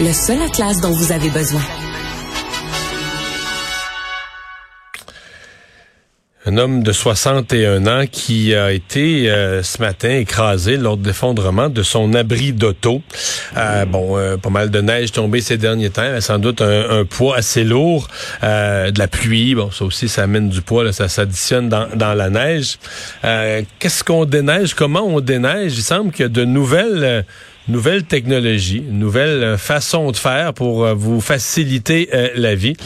Le 0.00 0.12
seul 0.12 0.42
atlas 0.42 0.80
dont 0.80 0.90
vous 0.90 1.12
avez 1.12 1.30
besoin. 1.30 1.60
Un 6.44 6.56
homme 6.56 6.82
de 6.82 6.90
61 6.90 7.86
ans 7.86 8.04
qui 8.10 8.52
a 8.52 8.72
été 8.72 9.30
euh, 9.30 9.62
ce 9.62 9.80
matin 9.80 10.10
écrasé 10.10 10.76
lors 10.76 10.96
de 10.96 11.06
l'effondrement 11.06 11.68
de 11.68 11.84
son 11.84 12.14
abri 12.14 12.52
d'auto. 12.52 13.02
Euh, 13.56 13.84
bon, 13.84 14.18
euh, 14.18 14.36
pas 14.36 14.50
mal 14.50 14.70
de 14.70 14.80
neige 14.80 15.12
tombée 15.12 15.40
ces 15.40 15.56
derniers 15.56 15.90
temps, 15.90 16.20
sans 16.20 16.38
doute 16.38 16.60
un, 16.60 17.04
poids 17.04 17.36
assez 17.36 17.62
lourd, 17.62 18.08
de 18.42 18.98
la 18.98 19.06
pluie. 19.06 19.54
Bon, 19.54 19.70
ça 19.70 19.84
aussi, 19.84 20.08
ça 20.08 20.24
amène 20.24 20.48
du 20.48 20.62
poids, 20.62 20.92
ça 20.92 21.08
s'additionne 21.08 21.68
dans, 21.68 21.86
dans, 21.94 22.14
la 22.14 22.28
neige. 22.28 22.78
Qu'est-ce 23.78 24.02
qu'on 24.02 24.24
déneige? 24.24 24.74
Comment 24.74 25.06
on 25.06 25.20
déneige? 25.20 25.76
Il 25.76 25.82
semble 25.82 26.10
qu'il 26.10 26.24
y 26.24 26.26
a 26.26 26.28
de 26.28 26.44
nouvelles 26.44 27.24
nouvelle 27.70 28.04
technologie, 28.04 28.82
nouvelle 28.90 29.42
euh, 29.42 29.58
façon 29.58 30.10
de 30.10 30.16
faire 30.16 30.52
pour 30.52 30.84
euh, 30.84 30.94
vous 30.94 31.20
faciliter 31.20 32.10
euh, 32.12 32.28
la 32.34 32.54
vie. 32.54 32.76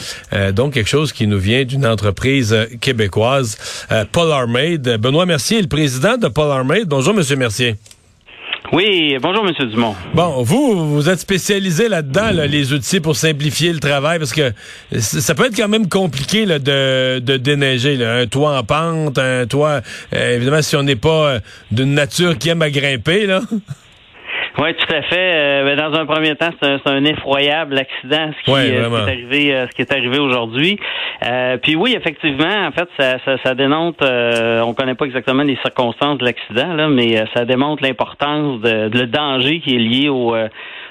donc, 0.53 0.73
quelque 0.73 0.89
chose 0.89 1.11
qui 1.11 1.27
nous 1.27 1.39
vient 1.39 1.63
d'une 1.63 1.85
entreprise 1.85 2.55
québécoise, 2.81 3.57
Polar 4.11 4.47
Made. 4.47 4.97
Benoît 4.99 5.25
Mercier 5.25 5.59
est 5.59 5.61
le 5.61 5.67
président 5.67 6.17
de 6.17 6.27
Polar 6.27 6.63
Made. 6.65 6.87
Bonjour, 6.87 7.13
Monsieur 7.13 7.35
Mercier. 7.35 7.75
Oui, 8.73 9.15
bonjour, 9.21 9.43
Monsieur 9.43 9.65
Dumont. 9.67 9.95
Bon, 10.13 10.41
vous, 10.43 10.95
vous 10.95 11.09
êtes 11.09 11.19
spécialisé 11.19 11.87
là-dedans, 11.87 12.31
les 12.31 12.73
outils 12.73 12.99
pour 12.99 13.15
simplifier 13.15 13.71
le 13.71 13.79
travail, 13.79 14.19
parce 14.19 14.33
que 14.33 14.51
ça 14.99 15.35
peut 15.35 15.45
être 15.45 15.55
quand 15.55 15.67
même 15.67 15.87
compliqué 15.87 16.45
de, 16.45 17.19
de 17.19 17.37
déneiger. 17.37 18.03
Un 18.03 18.27
toit 18.27 18.57
en 18.57 18.63
pente, 18.63 19.17
un 19.17 19.45
toit, 19.45 19.81
évidemment, 20.11 20.61
si 20.61 20.75
on 20.75 20.83
n'est 20.83 20.95
pas 20.95 21.39
d'une 21.71 21.93
nature 21.93 22.37
qui 22.37 22.49
aime 22.49 22.61
à 22.61 22.69
grimper, 22.69 23.27
là. 23.27 23.41
Oui, 24.57 24.73
tout 24.73 24.93
à 24.93 25.01
fait. 25.01 25.31
Euh, 25.35 25.65
ben, 25.65 25.77
dans 25.77 25.99
un 25.99 26.05
premier 26.05 26.35
temps, 26.35 26.49
c'est 26.61 26.89
un, 26.89 27.03
effroyable 27.03 27.77
accident, 27.77 28.31
ce 28.39 28.43
qui, 28.45 28.51
euh, 28.51 28.89
est 28.89 29.11
arrivé, 29.11 29.53
euh, 29.53 29.67
ce 29.67 29.75
qui 29.75 29.81
est 29.81 29.91
arrivé 29.91 30.17
aujourd'hui. 30.17 30.79
puis 31.61 31.75
oui, 31.75 31.93
effectivement, 31.97 32.67
en 32.67 32.71
fait, 32.71 32.87
ça, 32.97 33.17
ça, 33.25 33.37
ça 33.43 33.53
dénonce. 33.53 33.95
on 34.01 34.73
connaît 34.73 34.95
pas 34.95 35.05
exactement 35.05 35.43
les 35.43 35.57
circonstances 35.57 36.19
de 36.19 36.25
l'accident, 36.25 36.73
là, 36.73 36.87
mais 36.87 37.25
ça 37.35 37.43
démontre 37.43 37.83
l'importance 37.83 38.61
de, 38.61 38.89
le 38.93 39.07
danger 39.07 39.59
qui 39.59 39.75
est 39.75 39.79
lié 39.79 40.09
au 40.09 40.33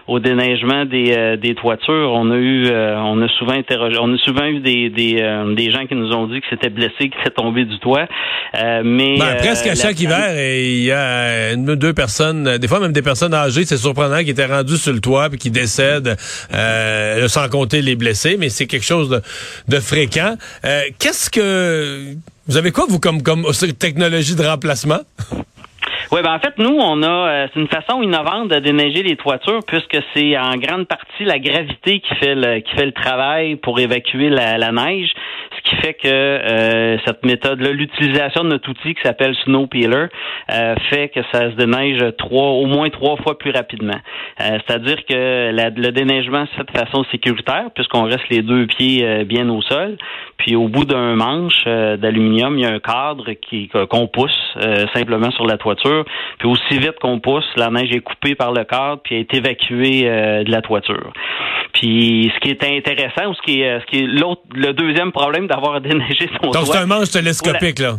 au 0.07 0.19
déneigement 0.19 0.85
des, 0.85 1.15
euh, 1.17 1.37
des 1.37 1.55
toitures. 1.55 2.13
On 2.15 2.31
a 2.31 2.37
eu, 2.37 2.67
euh, 2.67 2.97
on 2.99 3.21
a 3.23 3.29
souvent 3.39 3.55
interrogé, 3.55 3.97
on 4.01 4.13
a 4.13 4.19
souvent 4.19 4.45
eu 4.45 4.61
des 4.61 4.91
des, 4.91 5.17
euh, 5.21 5.55
des 5.55 5.71
gens 5.71 5.87
qui 5.87 5.95
nous 5.95 6.13
ont 6.13 6.27
dit 6.27 6.41
que 6.41 6.47
c'était 6.51 6.69
blessé, 6.69 7.09
qui 7.09 7.17
s'est 7.25 7.31
tombé 7.31 7.65
du 7.65 7.79
toit. 7.79 8.07
mais 8.53 9.19
ben, 9.19 9.37
presque 9.39 9.67
à 9.67 9.75
chaque 9.75 9.99
hiver, 10.01 10.35
il 10.37 10.85
y 10.85 10.93
a 10.93 11.53
une 11.53 11.71
ou 11.71 11.77
deux 11.77 11.95
personnes, 11.95 12.59
des 12.59 12.69
fois 12.69 12.81
même 12.81 12.93
des 12.93 13.03
personnes 13.03 13.35
âgées, 13.35 13.65
c'est 13.65 13.79
surprenant, 13.79 14.23
qui 14.23 14.31
étaient 14.31 14.47
rendues 14.47 14.77
sur 14.77 14.93
le 14.93 15.01
toit 15.01 15.31
puis 15.31 15.39
qui 15.39 15.51
décèdent, 15.51 16.17
sans 17.29 17.49
compter 17.49 17.81
les 17.81 17.97
blessés, 17.97 18.37
mais 18.39 18.51
c'est 18.51 18.67
quelque 18.67 18.85
chose 18.85 19.09
de, 19.09 19.21
de 19.69 19.81
fréquent. 19.81 20.37
Qu'est-ce 20.99 21.31
que 21.31 22.15
vous 22.47 22.57
avez 22.57 22.73
quoi 22.73 22.85
vous 22.89 23.01
comme 23.01 23.23
comme 23.23 23.45
technologie 23.79 24.37
de 24.37 24.43
remplacement? 24.43 25.01
Oui, 26.15 26.21
ben 26.23 26.33
en 26.33 26.39
fait, 26.39 26.57
nous, 26.59 26.77
on 26.79 27.03
a 27.03 27.09
euh, 27.09 27.49
c'est 27.53 27.59
une 27.59 27.67
façon 27.67 28.01
innovante 28.01 28.47
de 28.47 28.61
déneiger 28.61 29.03
les 29.03 29.17
toitures 29.17 29.59
puisque 29.67 29.99
c'est 30.15 30.39
en 30.39 30.55
grande 30.59 30.87
partie 30.87 31.25
la 31.25 31.41
gravité 31.41 31.99
qui 31.99 32.15
fait 32.15 32.37
le 32.37 32.61
qui 32.61 32.73
fait 32.77 32.87
le 32.87 32.93
travail 32.93 33.57
pour 33.57 33.81
évacuer 33.81 34.29
la, 34.29 34.57
la 34.57 34.71
neige 34.71 35.13
fait 35.81 35.95
que 35.95 36.09
euh, 36.09 36.99
cette 37.07 37.25
méthode-là, 37.25 37.73
l'utilisation 37.73 38.45
de 38.45 38.51
notre 38.51 38.71
outil 38.71 38.95
qui 38.95 39.03
s'appelle 39.03 39.35
Snow 39.45 39.67
Peeler, 39.67 40.07
euh, 40.53 40.75
fait 40.91 41.09
que 41.09 41.21
ça 41.33 41.51
se 41.51 41.57
déneige 41.57 42.01
trois, 42.19 42.51
au 42.51 42.67
moins 42.67 42.91
trois 42.91 43.17
fois 43.17 43.39
plus 43.39 43.51
rapidement. 43.51 43.99
Euh, 44.41 44.59
c'est-à-dire 44.67 45.05
que 45.07 45.51
le 45.53 45.91
déneigement 45.91 46.47
fait 46.57 46.65
de 46.65 46.79
façon 46.79 47.05
sécuritaire, 47.11 47.71
puisqu'on 47.75 48.05
reste 48.05 48.29
les 48.31 48.43
deux 48.43 48.67
pieds 48.67 49.25
bien 49.25 49.49
au 49.49 49.63
sol. 49.63 49.97
Puis 50.37 50.57
au 50.57 50.69
bout 50.69 50.85
d'un 50.85 51.15
manche 51.15 51.65
d'aluminium, 51.65 52.59
il 52.59 52.65
y 52.65 52.67
a 52.67 52.73
un 52.73 52.81
cadre 52.81 53.33
qui 53.33 53.69
qu'on 53.69 54.07
pousse 54.07 54.57
simplement 54.95 55.31
sur 55.31 55.47
la 55.47 55.57
toiture. 55.57 56.05
Puis 56.39 56.49
aussi 56.49 56.79
vite 56.79 56.99
qu'on 57.01 57.21
pousse, 57.21 57.49
la 57.57 57.71
neige 57.71 57.93
est 57.93 58.01
coupée 58.01 58.35
par 58.35 58.53
le 58.53 58.65
cadre 58.65 59.01
puis 59.03 59.17
est 59.17 59.35
évacuée 59.35 60.03
de 60.03 60.51
la 60.51 60.61
toiture. 60.61 61.13
Puis 61.75 62.33
ce 62.35 62.41
qui 62.41 62.51
est 62.51 62.65
intéressant, 62.65 63.31
ou 63.31 63.35
ce 63.35 63.43
qui 63.43 63.61
est, 63.61 63.81
ce 63.81 63.87
qui 63.87 63.99
est 63.99 64.07
l'autre, 64.07 64.43
le 64.55 64.73
deuxième 64.73 65.13
problème 65.13 65.47
d'avoir 65.47 65.81
déneigé 65.83 66.29
son 66.41 66.51
Donc 66.51 66.67
c'est 66.67 66.79
un 66.79 66.87
manche 66.87 67.11
télescopique, 67.11 67.81
là. 67.81 67.99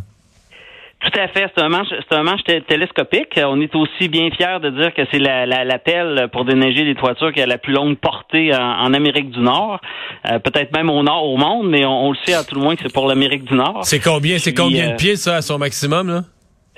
Tout 1.01 1.19
à 1.19 1.27
fait, 1.27 1.51
c'est 1.55 1.61
un 1.61 1.69
manche, 1.69 1.87
c'est 1.89 2.15
un 2.15 2.23
manche 2.23 2.41
télescopique. 2.43 3.37
On 3.37 3.61
est 3.61 3.75
aussi 3.75 4.07
bien 4.07 4.29
fiers 4.31 4.59
de 4.61 4.71
dire 4.71 4.93
que 4.93 5.03
c'est 5.11 5.19
la, 5.19 5.45
la, 5.45 5.77
pelle 5.77 6.29
pour 6.31 6.45
déneiger 6.45 6.83
les 6.83 6.95
toitures 6.95 7.31
qui 7.31 7.41
a 7.41 7.45
la 7.45 7.59
plus 7.59 7.73
longue 7.73 7.97
portée 7.97 8.55
en, 8.55 8.93
Amérique 8.93 9.29
du 9.29 9.39
Nord, 9.39 9.81
euh, 10.31 10.39
peut-être 10.39 10.71
même 10.75 10.89
au 10.89 11.03
nord 11.03 11.25
au 11.25 11.37
monde, 11.37 11.69
mais 11.69 11.85
on, 11.85 12.11
le 12.11 12.17
sait 12.25 12.33
à 12.33 12.43
tout 12.43 12.55
le 12.55 12.61
moins 12.61 12.75
que 12.75 12.81
c'est 12.83 12.93
pour 12.93 13.07
l'Amérique 13.07 13.43
du 13.43 13.53
Nord. 13.53 13.81
C'est 13.83 13.99
combien, 13.99 14.39
c'est 14.39 14.53
combien 14.53 14.87
de 14.87 14.93
euh, 14.93 14.95
pieds 14.95 15.15
ça 15.17 15.35
à 15.35 15.41
son 15.41 15.59
maximum 15.59 16.07
là? 16.07 16.21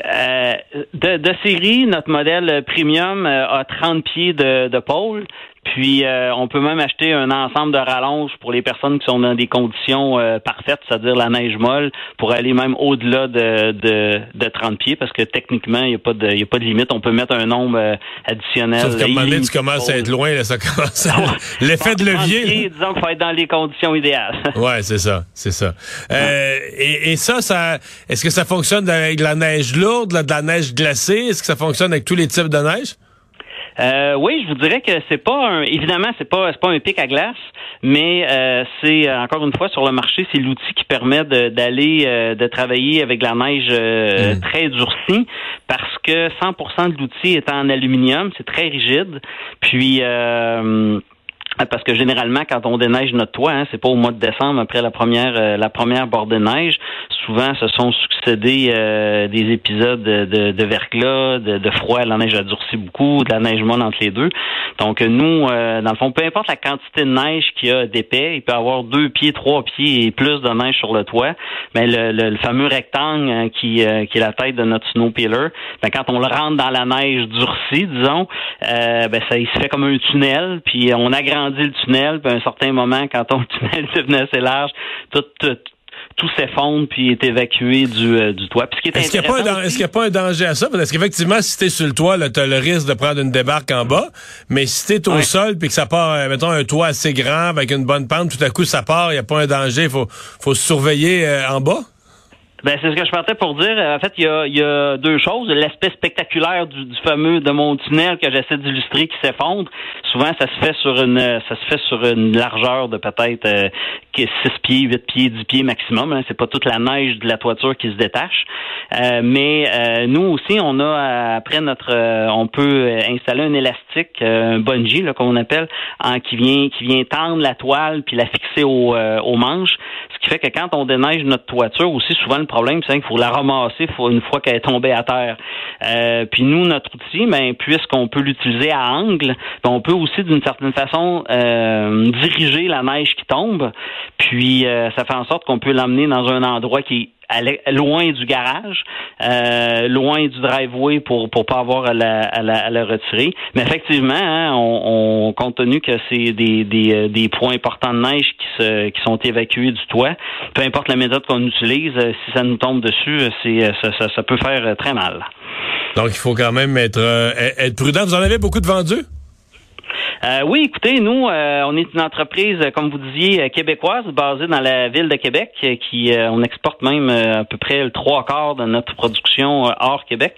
Euh, 0.05 0.53
de, 0.93 1.17
de, 1.17 1.33
série, 1.43 1.85
notre 1.85 2.09
modèle 2.09 2.63
premium 2.67 3.25
a 3.25 3.63
30 3.65 4.03
pieds 4.03 4.33
de, 4.33 4.67
de 4.67 4.79
pôle, 4.79 5.25
puis, 5.73 6.05
euh, 6.05 6.33
on 6.33 6.47
peut 6.47 6.59
même 6.59 6.79
acheter 6.79 7.13
un 7.13 7.31
ensemble 7.31 7.73
de 7.73 7.77
rallonges 7.77 8.31
pour 8.39 8.51
les 8.51 8.61
personnes 8.61 8.99
qui 8.99 9.05
sont 9.05 9.19
dans 9.19 9.35
des 9.35 9.47
conditions 9.47 10.19
euh, 10.19 10.39
parfaites, 10.39 10.79
c'est-à-dire 10.87 11.15
la 11.15 11.29
neige 11.29 11.57
molle, 11.57 11.91
pour 12.17 12.31
aller 12.31 12.53
même 12.53 12.75
au-delà 12.79 13.27
de, 13.27 13.71
de, 13.71 14.21
de 14.33 14.47
30 14.47 14.77
pieds, 14.77 14.95
parce 14.95 15.11
que 15.11 15.23
techniquement, 15.23 15.81
il 15.81 15.89
n'y 15.89 15.95
a, 15.95 15.99
pas 15.99 16.13
de, 16.13 16.31
y 16.31 16.43
a 16.43 16.45
pas 16.45 16.59
de 16.59 16.63
limite. 16.63 16.91
On 16.91 17.01
peut 17.01 17.11
mettre 17.11 17.33
un 17.33 17.45
nombre 17.45 17.77
euh, 17.77 17.95
additionnel. 18.25 18.81
Sauf 18.81 18.97
qu'à 18.97 19.05
un 19.05 19.07
moment 19.07 19.21
donné, 19.21 19.41
tu 19.41 19.51
commences 19.51 19.89
à 19.89 19.97
être 19.97 20.09
loin, 20.09 20.33
là, 20.33 20.43
ça 20.43 20.57
commence 20.57 21.05
à... 21.05 21.15
L'effet 21.61 21.95
de 21.95 22.05
levier. 22.05 22.43
Pieds, 22.43 22.69
disons 22.69 22.93
qu'il 22.93 23.01
faut 23.01 23.09
être 23.09 23.19
dans 23.19 23.31
les 23.31 23.47
conditions 23.47 23.95
idéales. 23.95 24.35
ouais, 24.55 24.81
c'est 24.83 24.99
ça, 24.99 25.25
c'est 25.33 25.51
ça. 25.51 25.73
Euh, 26.11 26.59
et, 26.77 27.11
et, 27.11 27.15
ça, 27.15 27.41
ça 27.41 27.79
est-ce 28.09 28.23
que 28.23 28.29
ça 28.29 28.45
fonctionne 28.45 28.89
avec 28.89 29.17
de 29.17 29.23
la 29.23 29.35
neige 29.35 29.75
lourde, 29.75 30.11
de 30.11 30.29
la 30.29 30.41
neige 30.41 30.73
glacée? 30.73 31.27
Est-ce 31.29 31.41
que 31.41 31.47
ça 31.47 31.55
fonctionne 31.55 31.91
avec 31.91 32.05
tous 32.05 32.15
les 32.15 32.27
types 32.27 32.49
de 32.49 32.57
neige? 32.57 32.95
Euh, 33.79 34.15
oui, 34.15 34.43
je 34.43 34.53
vous 34.53 34.59
dirais 34.59 34.81
que 34.81 34.91
c'est 35.09 35.23
pas 35.23 35.49
un, 35.49 35.61
évidemment 35.61 36.09
c'est 36.17 36.27
pas 36.27 36.51
c'est 36.51 36.59
pas 36.59 36.69
un 36.69 36.79
pic 36.79 36.97
à 36.97 37.05
glace, 37.05 37.35
mais 37.83 38.25
euh, 38.29 38.63
c'est 38.81 39.07
euh, 39.07 39.21
encore 39.21 39.45
une 39.45 39.53
fois 39.55 39.69
sur 39.69 39.85
le 39.85 39.91
marché, 39.91 40.25
c'est 40.33 40.39
l'outil 40.39 40.73
qui 40.75 40.83
permet 40.85 41.23
d'aller 41.23 42.05
de, 42.05 42.33
de, 42.33 42.47
travailler 42.47 43.03
avec 43.03 43.21
la 43.21 43.35
neige 43.35 43.69
mmh. 43.69 44.39
très 44.41 44.69
durcie 44.69 45.27
parce 45.67 45.97
que 46.03 46.29
100% 46.41 46.93
de 46.93 46.97
l'outil 46.97 47.33
est 47.33 47.51
en 47.51 47.69
aluminium, 47.69 48.31
c'est 48.37 48.45
très 48.45 48.67
rigide. 48.67 49.21
Puis 49.61 50.01
parce 51.69 51.83
que 51.83 51.95
généralement, 51.95 52.41
quand 52.49 52.65
on 52.65 52.77
déneige 52.77 53.13
notre 53.13 53.31
toit, 53.31 53.51
hein, 53.51 53.65
c'est 53.71 53.79
pas 53.79 53.89
au 53.89 53.95
mois 53.95 54.11
de 54.11 54.19
décembre 54.19 54.59
après 54.59 54.81
la 54.81 54.91
première 54.91 55.57
la 55.57 55.69
première 55.69 56.07
bordée 56.07 56.37
de 56.37 56.43
neige 56.43 56.77
souvent 57.25 57.53
se 57.55 57.67
sont 57.69 57.91
succédés 57.91 58.71
euh, 58.71 59.27
des 59.27 59.51
épisodes 59.51 60.03
de, 60.03 60.51
de, 60.51 60.65
verglas, 60.65 61.39
de, 61.39 61.57
de, 61.57 61.71
froid, 61.71 62.03
la 62.05 62.17
neige 62.17 62.35
a 62.35 62.43
durci 62.43 62.77
beaucoup, 62.77 63.23
de 63.23 63.33
la 63.33 63.39
neige 63.39 63.61
entre 63.61 63.97
les 64.01 64.11
deux. 64.11 64.29
Donc 64.79 65.01
nous, 65.01 65.47
euh, 65.47 65.81
dans 65.81 65.91
le 65.91 65.97
fond, 65.97 66.11
peu 66.11 66.23
importe 66.23 66.47
la 66.47 66.55
quantité 66.55 67.03
de 67.03 67.09
neige 67.09 67.45
qu'il 67.55 67.69
y 67.69 67.71
a 67.71 67.85
d'épais, 67.85 68.37
il 68.37 68.41
peut 68.41 68.53
avoir 68.53 68.83
deux 68.83 69.09
pieds, 69.09 69.33
trois 69.33 69.63
pieds 69.63 70.05
et 70.05 70.11
plus 70.11 70.41
de 70.41 70.49
neige 70.49 70.75
sur 70.77 70.93
le 70.93 71.03
toit, 71.03 71.33
mais 71.75 71.87
le, 71.87 72.37
fameux 72.37 72.67
rectangle 72.67 73.29
hein, 73.29 73.49
qui, 73.49 73.75
qui 73.77 74.17
est 74.17 74.19
la 74.19 74.33
tête 74.33 74.55
de 74.55 74.63
notre 74.63 74.87
snow 74.91 75.11
peeler, 75.11 75.47
ben, 75.81 75.89
quand 75.89 76.09
on 76.09 76.19
le 76.19 76.27
rentre 76.27 76.57
dans 76.57 76.69
la 76.69 76.85
neige 76.85 77.27
durcie, 77.27 77.87
disons, 77.87 78.27
euh, 78.63 79.07
ben, 79.07 79.21
ça 79.29 79.37
il 79.37 79.47
se 79.47 79.59
fait 79.59 79.69
comme 79.69 79.83
un 79.83 79.97
tunnel, 79.97 80.61
puis 80.65 80.91
on 80.95 81.11
agrandit 81.13 81.63
le 81.63 81.71
tunnel, 81.83 82.19
puis 82.21 82.33
à 82.33 82.37
un 82.37 82.41
certain 82.41 82.71
moment, 82.71 83.07
quand 83.11 83.25
on, 83.33 83.39
le 83.39 83.45
tunnel 83.59 83.87
devenait 83.95 84.21
assez 84.23 84.39
large, 84.39 84.71
tout, 85.11 85.23
tout 85.39 85.57
tout 86.17 86.29
s'effondre 86.35 86.87
puis 86.89 87.11
est 87.11 87.23
évacué 87.23 87.85
du, 87.85 88.17
euh, 88.17 88.33
du 88.33 88.49
toit. 88.49 88.67
Est-ce 88.93 89.11
qu'il 89.11 89.21
n'y 89.21 89.25
a, 89.83 89.87
pas 89.87 90.05
un 90.05 90.09
danger 90.09 90.45
à 90.47 90.55
ça? 90.55 90.67
Parce 90.69 90.91
qu'effectivement, 90.91 91.41
si 91.41 91.57
t'es 91.57 91.69
sur 91.69 91.85
le 91.85 91.93
toit, 91.93 92.17
tu 92.29 92.39
as 92.39 92.47
le 92.47 92.57
risque 92.57 92.87
de 92.87 92.95
prendre 92.95 93.21
une 93.21 93.29
débarque 93.29 93.71
en 93.71 93.85
bas. 93.85 94.07
Mais 94.49 94.65
si 94.65 94.87
t'es 94.87 95.07
au 95.07 95.21
sol 95.21 95.57
puis 95.59 95.67
que 95.67 95.73
ça 95.73 95.85
part, 95.85 96.13
euh, 96.13 96.27
mettons, 96.27 96.49
un 96.49 96.63
toit 96.63 96.87
assez 96.87 97.13
grand 97.13 97.49
avec 97.49 97.69
une 97.69 97.85
bonne 97.85 98.07
pente, 98.07 98.35
tout 98.35 98.43
à 98.43 98.49
coup, 98.49 98.65
ça 98.65 98.81
part, 98.81 99.11
il 99.11 99.15
n'y 99.15 99.19
a 99.19 99.23
pas 99.23 99.41
un 99.41 99.47
danger. 99.47 99.83
Il 99.83 99.89
faut, 99.91 100.07
faut 100.09 100.55
se 100.55 100.63
surveiller 100.63 101.27
euh, 101.27 101.49
en 101.49 101.61
bas? 101.61 101.81
Ben, 102.63 102.75
c'est 102.81 102.89
ce 102.89 102.95
que 102.95 103.05
je 103.05 103.11
partais 103.11 103.35
pour 103.35 103.53
dire. 103.53 103.77
En 103.77 103.99
fait, 103.99 104.13
il 104.17 104.23
y 104.23 104.27
a, 104.27 104.47
y 104.47 104.61
a 104.61 104.97
deux 104.97 105.19
choses. 105.19 105.47
L'aspect 105.49 105.91
spectaculaire 105.91 106.65
du, 106.65 106.85
du, 106.85 106.95
fameux 107.07 107.39
de 107.39 107.51
mon 107.51 107.77
tunnel 107.77 108.17
que 108.17 108.31
j'essaie 108.31 108.57
d'illustrer 108.57 109.07
qui 109.07 109.15
s'effondre. 109.21 109.69
Souvent, 110.11 110.31
ça 110.39 110.47
se 110.47 110.65
fait 110.65 110.75
sur 110.81 110.99
une 111.01 111.19
ça 111.19 111.55
se 111.55 111.65
fait 111.69 111.79
sur 111.87 112.03
une 112.03 112.35
largeur 112.35 112.89
de 112.89 112.97
peut-être 112.97 113.45
euh, 113.45 113.69
6 114.15 114.27
pieds, 114.63 114.81
8 114.81 115.05
pieds, 115.05 115.29
10 115.29 115.43
pieds 115.45 115.63
maximum. 115.63 116.13
Hein. 116.13 116.23
C'est 116.27 116.37
pas 116.37 116.47
toute 116.47 116.65
la 116.65 116.79
neige 116.79 117.19
de 117.19 117.27
la 117.27 117.37
toiture 117.37 117.77
qui 117.77 117.89
se 117.91 117.95
détache. 117.97 118.45
Euh, 118.93 119.21
mais 119.23 119.65
euh, 119.73 120.07
nous 120.07 120.23
aussi, 120.23 120.59
on 120.61 120.79
a 120.79 121.35
après 121.35 121.61
notre 121.61 121.93
euh, 121.93 122.27
on 122.29 122.47
peut 122.47 122.97
installer 123.09 123.43
un 123.43 123.53
élastique, 123.53 124.21
un 124.21 124.59
bungee 124.59 125.01
là, 125.01 125.13
qu'on 125.13 125.35
appelle, 125.35 125.67
en, 126.03 126.19
qui 126.19 126.35
vient 126.35 126.69
qui 126.69 126.85
vient 126.85 127.03
tendre 127.03 127.41
la 127.41 127.55
toile 127.55 128.03
puis 128.03 128.15
la 128.15 128.25
fixer 128.25 128.63
au, 128.63 128.95
au 128.95 129.35
manche. 129.35 129.77
Ce 130.13 130.19
qui 130.19 130.29
fait 130.29 130.39
que 130.39 130.47
quand 130.47 130.75
on 130.75 130.85
déneige 130.85 131.23
notre 131.23 131.45
toiture 131.45 131.91
aussi, 131.91 132.13
souvent 132.23 132.37
Le 132.37 132.45
problème, 132.45 132.81
c'est 132.85 132.93
qu'il 132.93 133.03
faut 133.03 133.17
la 133.17 133.29
ramasser 133.29 133.87
une 133.99 134.21
fois 134.21 134.39
qu'elle 134.41 134.55
est 134.55 134.61
tombée 134.61 134.91
à 134.91 135.03
terre. 135.03 135.37
Euh, 135.83 136.25
puis 136.25 136.43
nous, 136.43 136.65
notre 136.65 136.89
outil, 136.95 137.25
ben, 137.25 137.53
puisqu'on 137.55 138.07
peut 138.07 138.21
l'utiliser 138.21 138.71
à 138.71 138.91
angle, 138.93 139.35
ben, 139.63 139.69
on 139.69 139.81
peut 139.81 139.93
aussi 139.93 140.23
d'une 140.23 140.41
certaine 140.41 140.73
façon 140.73 141.23
euh, 141.29 142.03
diriger 142.21 142.67
la 142.67 142.83
neige 142.83 143.15
qui 143.15 143.25
tombe. 143.25 143.71
Puis 144.17 144.65
euh, 144.65 144.89
ça 144.91 145.05
fait 145.05 145.15
en 145.15 145.25
sorte 145.25 145.45
qu'on 145.45 145.59
peut 145.59 145.71
l'emmener 145.71 146.07
dans 146.07 146.27
un 146.31 146.43
endroit 146.43 146.81
qui 146.81 147.01
est 147.01 147.09
loin 147.71 148.11
du 148.11 148.25
garage, 148.25 148.83
euh, 149.21 149.87
loin 149.87 150.27
du 150.27 150.39
driveway 150.39 150.99
pour 150.99 151.29
pour 151.29 151.45
pas 151.45 151.59
avoir 151.59 151.85
à 151.85 151.93
la, 151.93 152.21
à 152.21 152.41
la, 152.41 152.85
retirer. 152.85 153.33
Mais 153.55 153.63
effectivement, 153.63 154.13
hein, 154.13 154.53
on, 154.53 155.33
compte 155.35 155.55
tenu 155.55 155.81
que 155.81 155.91
c'est 156.09 156.31
des, 156.31 156.63
des, 156.63 157.09
des 157.09 157.29
points 157.29 157.53
importants 157.53 157.93
de 157.93 158.01
neige 158.01 158.27
qui 158.37 158.47
se 158.57 158.89
qui 158.89 159.01
sont 159.03 159.17
évacués 159.17 159.71
du 159.71 159.87
toit, 159.89 160.15
peu 160.53 160.61
importe 160.61 160.87
la 160.87 160.95
méthode 160.95 161.25
qu'on 161.25 161.45
utilise, 161.45 161.93
si 161.93 162.31
ça 162.33 162.43
nous 162.43 162.57
tombe 162.57 162.81
dessus, 162.81 163.19
c'est 163.43 163.71
ça, 163.81 163.91
ça, 164.15 164.23
peut 164.23 164.37
faire 164.37 164.75
très 164.77 164.93
mal. 164.93 165.25
Donc, 165.95 166.09
il 166.09 166.17
faut 166.17 166.35
quand 166.35 166.51
même 166.51 166.77
être, 166.77 166.99
euh, 166.99 167.31
être 167.57 167.75
prudent. 167.75 168.05
Vous 168.05 168.13
en 168.13 168.21
avez 168.21 168.37
beaucoup 168.37 168.59
de 168.59 168.67
vendus? 168.67 169.03
Euh, 170.27 170.41
oui, 170.45 170.63
écoutez, 170.65 170.99
nous, 170.99 171.29
euh, 171.29 171.63
on 171.67 171.77
est 171.77 171.93
une 171.93 172.01
entreprise, 172.01 172.59
comme 172.75 172.89
vous 172.89 172.97
disiez, 172.97 173.49
québécoise, 173.49 174.03
basée 174.07 174.47
dans 174.47 174.59
la 174.59 174.89
ville 174.89 175.07
de 175.07 175.15
Québec, 175.15 175.51
qui 175.89 176.11
on 176.13 176.43
exporte 176.43 176.81
même 176.81 177.09
à 177.09 177.45
peu 177.45 177.55
près 177.55 177.89
trois 177.91 178.25
quarts 178.25 178.55
de 178.55 178.65
notre 178.65 178.93
production 178.95 179.71
hors 179.79 180.03
Québec. 180.05 180.35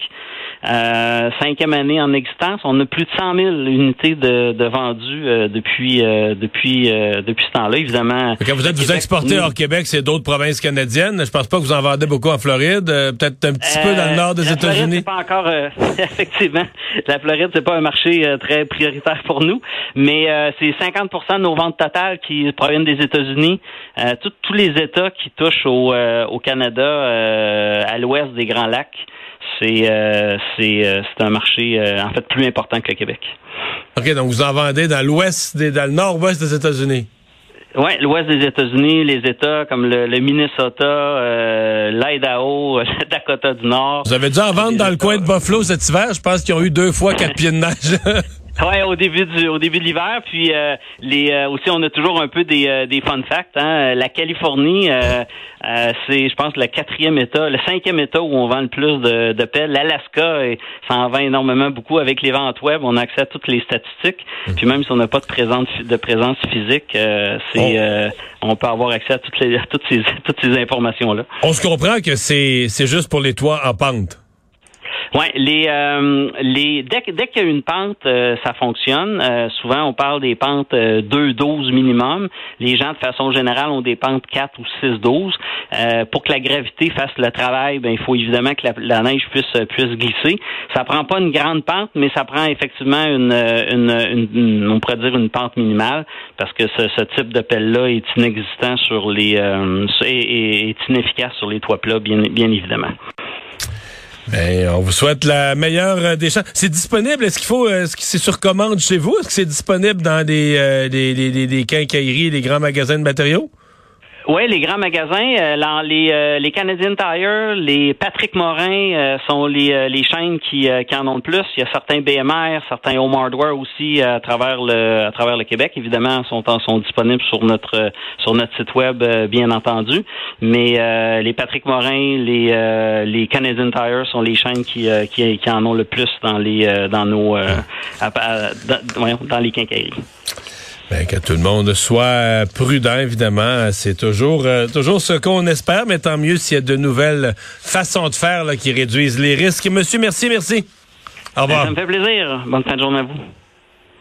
Euh, 0.68 1.30
cinquième 1.42 1.72
année 1.72 2.02
en 2.02 2.12
existence, 2.12 2.60
on 2.66 2.78
a 2.82 2.86
plus 2.86 3.06
de 3.06 3.10
100 3.18 3.36
000 3.36 3.48
unités 3.48 4.16
de, 4.16 4.52
de 4.52 4.66
vendues 4.66 5.26
euh, 5.26 5.48
depuis 5.48 6.04
euh, 6.04 6.36
depuis 6.36 6.92
depuis 7.26 7.46
ce 7.46 7.52
temps-là. 7.54 7.78
Évidemment. 7.78 8.36
Quand 8.46 8.56
vous 8.56 8.68
êtes 8.68 8.76
vous 8.76 8.92
exportez 8.92 9.40
hors 9.40 9.54
Québec, 9.54 9.88
c'est 9.88 10.02
d'autres 10.02 10.26
provinces 10.26 10.60
canadiennes. 10.60 11.24
Je 11.26 11.32
pense 11.32 11.48
pas 11.48 11.58
que 11.58 11.62
vous 11.62 11.72
en 11.72 11.82
vendez 11.82 12.08
beaucoup 12.08 12.30
en 12.30 12.38
Floride, 12.38 12.88
peut-être 12.88 13.46
un 13.46 13.54
petit 13.54 13.80
peu 13.82 13.96
dans 13.96 14.10
le 14.10 14.16
nord 14.18 14.36
des 14.36 14.52
États-Unis. 14.52 15.02
Pas 15.02 15.20
encore 15.22 15.50
effectivement. 15.98 16.66
La 17.08 17.20
Floride 17.20 17.52
c'est 17.54 17.64
pas 17.64 17.76
un 17.76 17.82
marché 17.82 18.36
très 18.42 18.66
prioritaire 18.66 19.24
pour 19.26 19.42
nous, 19.42 19.62
mais 19.96 20.28
c'est 20.60 20.72
50% 20.72 21.38
de 21.38 21.44
nos 21.44 21.56
ventes 21.56 21.78
totales 21.78 22.20
qui 22.20 22.52
proviennent 22.52 22.86
des 22.86 23.02
États-Unis. 23.02 23.62
tous 24.22 24.54
les 24.54 24.72
États 24.72 25.12
qui 25.12 25.30
touchent 25.32 25.66
au, 25.66 25.94
au 25.94 26.40
Canada, 26.40 27.86
à 27.88 27.98
l'ouest 27.98 28.34
des 28.34 28.46
Grands 28.46 28.68
Lacs 28.68 29.06
c'est 29.60 29.90
euh, 29.90 30.38
euh, 30.60 31.02
c'est 31.18 31.24
un 31.24 31.30
marché 31.30 31.80
euh, 31.80 32.04
en 32.04 32.14
fait 32.14 32.26
plus 32.28 32.46
important 32.46 32.80
que 32.82 32.90
le 32.90 32.96
Québec. 32.96 33.20
OK, 33.98 34.14
donc 34.14 34.28
vous 34.28 34.42
en 34.42 34.54
vendez 34.54 34.88
dans 34.88 35.06
l'ouest, 35.06 35.58
dans 35.58 35.86
le 35.86 35.92
nord-ouest 35.92 36.40
des 36.40 36.54
États-Unis? 36.54 37.08
Oui, 37.76 37.92
l'ouest 38.02 38.28
des 38.28 38.46
États-Unis, 38.46 39.04
les 39.06 39.30
États 39.30 39.66
comme 39.66 39.86
le, 39.86 40.08
Minnesota, 40.20 41.92
l'Idaho, 41.92 42.80
le 43.00 43.06
Dakota 43.10 43.54
du 43.54 43.68
Nord. 43.68 44.04
Vous 44.06 44.14
avez 44.14 44.30
dû 44.30 44.40
en 44.40 44.52
vendre 44.52 44.78
dans 44.78 44.90
le 44.90 44.98
coin 44.98 45.18
de 45.18 45.24
Buffalo 45.24 45.64
cet 45.64 45.88
hiver. 45.88 46.14
Je 46.14 46.22
pense 46.22 46.44
qu'ils 46.44 46.56
ont 46.56 46.62
eu 46.62 46.72
deux 46.72 46.92
fois 46.92 47.14
quatre 47.14 47.36
pieds 47.36 47.52
de 47.52 47.58
neige. 47.58 48.00
Ouais, 48.62 48.84
au 48.84 48.96
début 48.96 49.26
du 49.26 49.48
au 49.48 49.58
début 49.58 49.80
de 49.80 49.86
l'hiver, 49.86 50.22
puis 50.26 50.52
euh, 50.54 50.76
les 51.00 51.32
euh, 51.32 51.50
aussi 51.50 51.70
on 51.70 51.82
a 51.82 51.90
toujours 51.90 52.22
un 52.22 52.28
peu 52.28 52.44
des, 52.44 52.68
euh, 52.68 52.86
des 52.88 53.00
fun 53.00 53.22
facts. 53.24 53.56
Hein. 53.56 53.96
La 53.96 54.10
Californie, 54.10 54.90
c'est 56.08 56.30
je 56.30 56.36
pense 56.36 56.56
le 56.58 56.68
quatrième 56.68 57.18
État, 57.18 57.50
le 57.50 57.58
cinquième 57.66 58.00
État 58.00 58.22
où 58.22 58.34
on 58.34 58.50
vend 58.50 58.60
le 58.60 58.68
plus 58.68 58.98
de, 58.98 59.32
de 59.32 59.46
pelles. 59.46 59.72
L'Alaska, 59.72 60.42
ça 60.90 60.98
en 60.98 61.10
vend 61.10 61.20
énormément 61.20 61.70
beaucoup 61.70 62.00
avec 62.00 62.22
les 62.22 62.32
ventes 62.32 62.62
web. 62.62 62.82
On 62.84 62.98
a 62.98 63.02
accès 63.02 63.22
à 63.22 63.26
toutes 63.26 63.48
les 63.48 63.62
statistiques. 63.62 64.26
Mhm. 64.48 64.56
Puis 64.56 64.66
même 64.66 64.84
si 64.84 64.92
on 64.92 64.98
n'a 64.98 65.08
pas 65.08 65.20
de 65.22 65.26
présence 65.26 65.68
de 65.82 65.96
présence 65.96 66.38
physique, 66.52 66.92
c'est 66.92 68.12
oh. 68.12 68.16
on 68.42 68.56
peut 68.58 68.68
avoir 68.68 68.90
accès 68.90 69.14
à 69.14 69.20
toutes 69.20 69.40
les 69.40 69.58
toutes 69.70 69.84
ces 69.88 70.02
toutes 70.26 70.42
ces 70.42 70.58
informations 70.58 71.14
là. 71.14 71.24
On 71.44 71.54
se 71.54 71.66
comprend 71.66 72.02
que 72.04 72.18
c'est 72.18 72.68
c'est 72.68 72.88
juste 72.88 73.10
pour 73.10 73.22
les 73.22 73.34
toits 73.34 73.62
en 73.66 73.74
pente. 73.74 74.18
Oui, 75.16 75.26
les, 75.34 75.66
euh, 75.68 76.30
les 76.42 76.84
dès, 76.84 77.02
dès 77.12 77.28
qu'il 77.28 77.42
y 77.42 77.46
a 77.46 77.50
une 77.50 77.64
pente, 77.64 77.98
euh, 78.06 78.36
ça 78.46 78.54
fonctionne. 78.54 79.20
Euh, 79.22 79.50
souvent, 79.62 79.84
on 79.86 79.94
parle 79.94 80.22
des 80.22 80.36
pentes 80.36 80.72
2-12 80.72 81.72
minimum. 81.72 82.30
Les 82.60 82.78
gens, 82.78 82.94
de 82.94 82.98
façon 82.98 83.32
générale, 83.32 83.70
ont 83.72 83.82
des 83.82 83.96
pentes 83.96 84.26
4 84.28 84.60
ou 84.60 84.64
6-12. 84.86 85.34
pour 86.12 86.24
que 86.24 86.32
la 86.32 86.40
gravité 86.40 86.92
fasse 86.92 87.12
le 87.18 87.32
travail, 87.32 87.80
ben, 87.80 87.92
il 87.92 87.98
faut 88.00 88.16
évidemment 88.16 88.54
que 88.54 88.68
la, 88.78 89.02
neige 89.02 89.24
puisse, 89.32 89.52
puisse 89.70 89.98
glisser. 89.98 90.40
Ça 90.76 90.84
prend 90.84 91.04
pas 91.06 91.20
une 91.20 91.32
grande 91.32 91.64
pente, 91.64 91.90
mais 91.96 92.12
ça 92.16 92.24
prend 92.24 92.46
effectivement 92.46 93.04
une, 93.06 93.34
une, 93.34 94.30
une, 94.34 94.70
on 94.70 94.80
pourrait 94.80 94.98
dire 94.98 95.16
une 95.16 95.30
pente 95.30 95.58
minimale, 95.58 96.06
parce 96.38 96.54
que 96.54 96.64
ce, 96.78 96.88
ce 96.98 97.04
type 97.16 97.34
de 97.34 97.42
pelle-là 97.42 97.90
est 97.90 98.06
inexistant 98.16 98.78
sur 98.78 99.10
les, 99.10 99.34
est 100.06 100.78
inefficace 100.90 101.34
sur 101.38 101.50
les 101.50 101.60
toits 101.60 101.82
plats, 101.82 102.00
bien, 102.00 102.22
bien 102.32 102.52
évidemment. 102.52 102.92
On 104.34 104.82
vous 104.82 104.92
souhaite 104.92 105.24
la 105.24 105.56
meilleure 105.56 105.98
euh, 105.98 106.16
des 106.16 106.30
chances. 106.30 106.44
C'est 106.54 106.70
disponible? 106.70 107.24
Est-ce 107.24 107.38
qu'il 107.38 107.48
faut, 107.48 107.68
euh, 107.68 107.84
est-ce 107.84 107.96
que 107.96 108.04
c'est 108.04 108.18
sur 108.20 108.40
commande 108.40 108.80
chez 108.80 108.98
vous? 108.98 109.16
Est-ce 109.20 109.28
que 109.28 109.34
c'est 109.34 109.46
disponible 109.46 110.02
dans 110.02 110.26
des, 110.26 110.56
euh, 110.58 110.90
des, 110.90 111.14
des, 111.14 111.48
des 111.48 111.66
quincailleries, 111.66 112.30
des 112.30 112.42
grands 112.42 112.60
magasins 112.60 113.00
de 113.00 113.04
matériaux? 113.04 113.50
Oui, 114.32 114.48
les 114.48 114.60
grands 114.60 114.78
magasins, 114.78 115.34
euh, 115.40 115.82
les, 115.82 116.12
euh, 116.12 116.38
les 116.38 116.52
Canadian 116.52 116.94
Tire, 116.94 117.56
les 117.56 117.96
Patrick 117.96 118.36
Morin 118.36 118.94
euh, 118.94 119.18
sont 119.28 119.48
les, 119.48 119.90
les 119.90 120.04
chaînes 120.04 120.38
qui, 120.38 120.70
qui 120.88 120.96
en 120.96 121.08
ont 121.08 121.16
le 121.16 121.22
plus. 121.22 121.42
Il 121.58 121.62
y 121.62 121.64
a 121.64 121.72
certains 121.72 122.02
BMR, 122.02 122.60
certains 122.70 123.00
Home 123.00 123.16
Hardware 123.16 123.58
aussi 123.58 124.04
à 124.04 124.20
travers 124.20 124.62
le 124.62 125.08
à 125.08 125.12
travers 125.12 125.36
le 125.36 125.46
Québec. 125.46 125.72
Évidemment, 125.78 126.24
sont 126.26 126.44
sont 126.60 126.78
disponibles 126.78 127.24
sur 127.24 127.44
notre 127.44 127.92
sur 128.20 128.36
notre 128.36 128.56
site 128.56 128.76
web, 128.76 129.04
bien 129.32 129.50
entendu. 129.50 130.04
Mais 130.42 131.24
les 131.24 131.34
Patrick 131.34 131.66
Morin, 131.66 132.18
les 132.20 133.06
les 133.08 133.28
Canadian 133.28 133.72
Tire 133.72 134.06
sont 134.12 134.22
les 134.22 134.36
chaînes 134.36 134.64
qui, 134.64 134.88
qui, 135.12 135.40
qui 135.40 135.50
en 135.50 135.66
ont 135.66 135.74
le 135.74 135.86
plus 135.86 136.10
dans 136.22 136.38
les 136.38 136.88
dans 136.88 137.06
nos 137.06 137.36
dans, 137.36 139.28
dans 139.28 139.40
les 139.40 139.50
quincailleries. 139.50 140.19
Ben, 140.90 141.06
que 141.06 141.18
tout 141.18 141.34
le 141.34 141.40
monde 141.40 141.74
soit 141.76 142.46
prudent, 142.56 142.98
évidemment. 142.98 143.72
C'est 143.72 143.96
toujours, 143.96 144.46
euh, 144.46 144.68
toujours 144.68 145.02
ce 145.02 145.14
qu'on 145.14 145.46
espère, 145.46 145.86
mais 145.86 146.00
tant 146.00 146.18
mieux 146.18 146.38
s'il 146.38 146.56
y 146.56 146.58
a 146.58 146.62
de 146.62 146.76
nouvelles 146.76 147.36
façons 147.38 148.10
de 148.10 148.16
faire 148.16 148.44
là, 148.44 148.56
qui 148.56 148.72
réduisent 148.72 149.20
les 149.20 149.36
risques. 149.36 149.68
Monsieur, 149.68 150.00
merci, 150.00 150.30
merci. 150.30 150.66
Au 151.38 151.44
revoir. 151.44 151.66
Ça 151.66 151.72
me 151.72 151.76
fait 151.76 151.86
plaisir. 151.86 152.44
Bonne 152.48 152.64
fin 152.64 152.76
de 152.76 152.82
journée 152.82 153.00
à 153.00 153.04
vous. 153.04 153.20